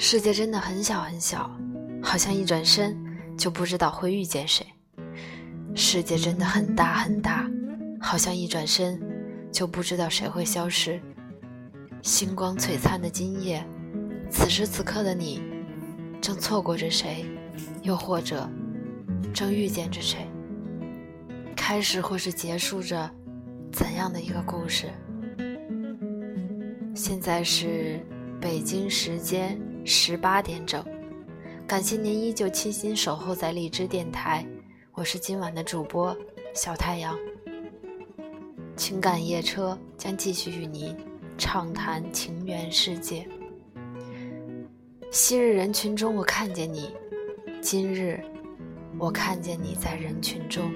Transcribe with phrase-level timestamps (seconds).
[0.00, 1.50] 世界真的很小很小，
[2.00, 2.96] 好像一转身
[3.36, 4.64] 就不知道会遇见谁；
[5.74, 7.50] 世界真的很大很大，
[8.00, 9.02] 好像一转身
[9.50, 11.02] 就不知道谁会消失。
[12.00, 13.66] 星光璀璨的今夜，
[14.30, 15.42] 此时此刻的你，
[16.20, 17.26] 正错过着谁，
[17.82, 18.48] 又或者
[19.34, 20.28] 正遇见着谁？
[21.56, 23.10] 开始或是结束着
[23.72, 24.92] 怎样的一个故事？
[26.94, 28.00] 现在是
[28.40, 29.60] 北京时间。
[29.84, 30.84] 十八点整，
[31.66, 34.46] 感谢您依旧倾心守候在荔枝电台，
[34.92, 36.16] 我是今晚的主播
[36.54, 37.18] 小太阳。
[38.76, 40.96] 情感夜车将继续与您
[41.36, 43.26] 畅谈情缘世界。
[45.10, 46.90] 昔日人群中我看见你，
[47.60, 48.20] 今日
[48.98, 50.70] 我看见你在人群中。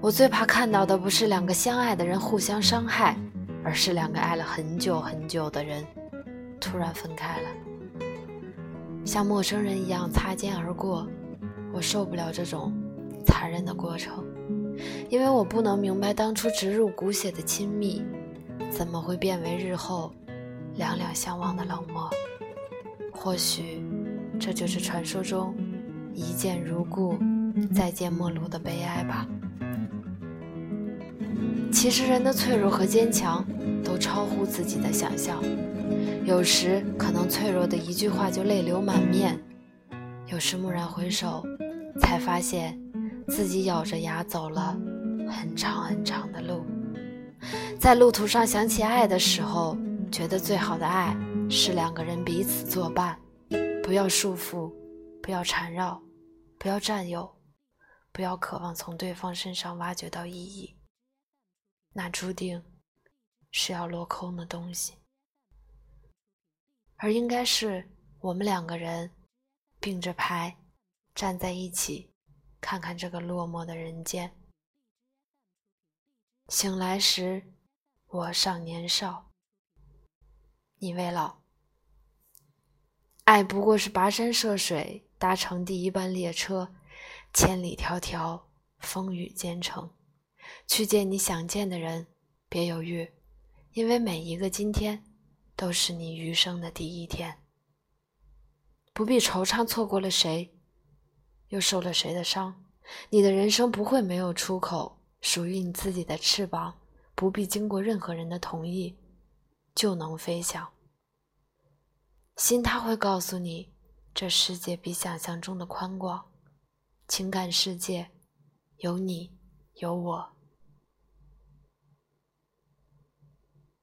[0.00, 3.16] 我最怕看到的不是两个相爱的人互相伤害，
[3.62, 5.86] 而是两个爱了很久很久的人
[6.58, 7.48] 突然分开了。
[9.10, 11.04] 像陌生人一样擦肩而过，
[11.72, 12.72] 我受不了这种
[13.26, 14.24] 残忍的过程，
[15.08, 18.04] 因为我不能明白当初植入骨血的亲密，
[18.70, 20.12] 怎么会变为日后
[20.76, 22.08] 两两相望的冷漠。
[23.10, 23.82] 或许，
[24.38, 25.52] 这就是传说中
[26.14, 27.18] 一见如故，
[27.74, 29.26] 再见陌路的悲哀吧。
[31.72, 33.46] 其实，人的脆弱和坚强
[33.84, 35.42] 都超乎自己的想象。
[36.24, 39.38] 有时可能脆弱的一句话就泪流满面，
[40.26, 41.44] 有时蓦然回首，
[42.00, 42.78] 才发现
[43.28, 44.76] 自己咬着牙走了
[45.28, 46.64] 很长很长的路。
[47.78, 49.76] 在路途上想起爱的时候，
[50.12, 51.16] 觉得最好的爱
[51.48, 53.18] 是两个人彼此作伴，
[53.82, 54.70] 不要束缚，
[55.22, 56.00] 不要缠绕，
[56.58, 57.28] 不要占有，
[58.12, 60.76] 不要渴望从对方身上挖掘到意义，
[61.92, 62.64] 那注定
[63.50, 64.94] 是要落空的东西。
[66.96, 69.10] 而应该是我们两个人
[69.80, 70.56] 并着排
[71.14, 72.12] 站在一起，
[72.60, 74.36] 看看这个落寞的人间。
[76.48, 77.54] 醒来时，
[78.06, 79.30] 我尚年少，
[80.76, 81.40] 你未老。
[83.24, 86.74] 爱不过是跋山涉水，搭乘第一班列车，
[87.32, 88.42] 千里迢迢，
[88.78, 89.94] 风雨兼程，
[90.70, 92.06] 去见你想见的人。
[92.48, 93.10] 别犹豫，
[93.72, 95.04] 因为每一个今天。
[95.56, 97.36] 都是你余生的第一天，
[98.94, 100.56] 不必惆怅错过了谁，
[101.48, 102.64] 又受了谁的伤。
[103.10, 106.80] 你的人生不会没有出口，属于你自己的翅膀，
[107.14, 108.96] 不必经过任何人的同意，
[109.74, 110.66] 就能飞翔。
[112.38, 113.70] 心它会告诉你，
[114.14, 116.32] 这世界比想象中的宽广，
[117.06, 118.10] 情感世界
[118.78, 119.30] 有你
[119.74, 120.32] 有我。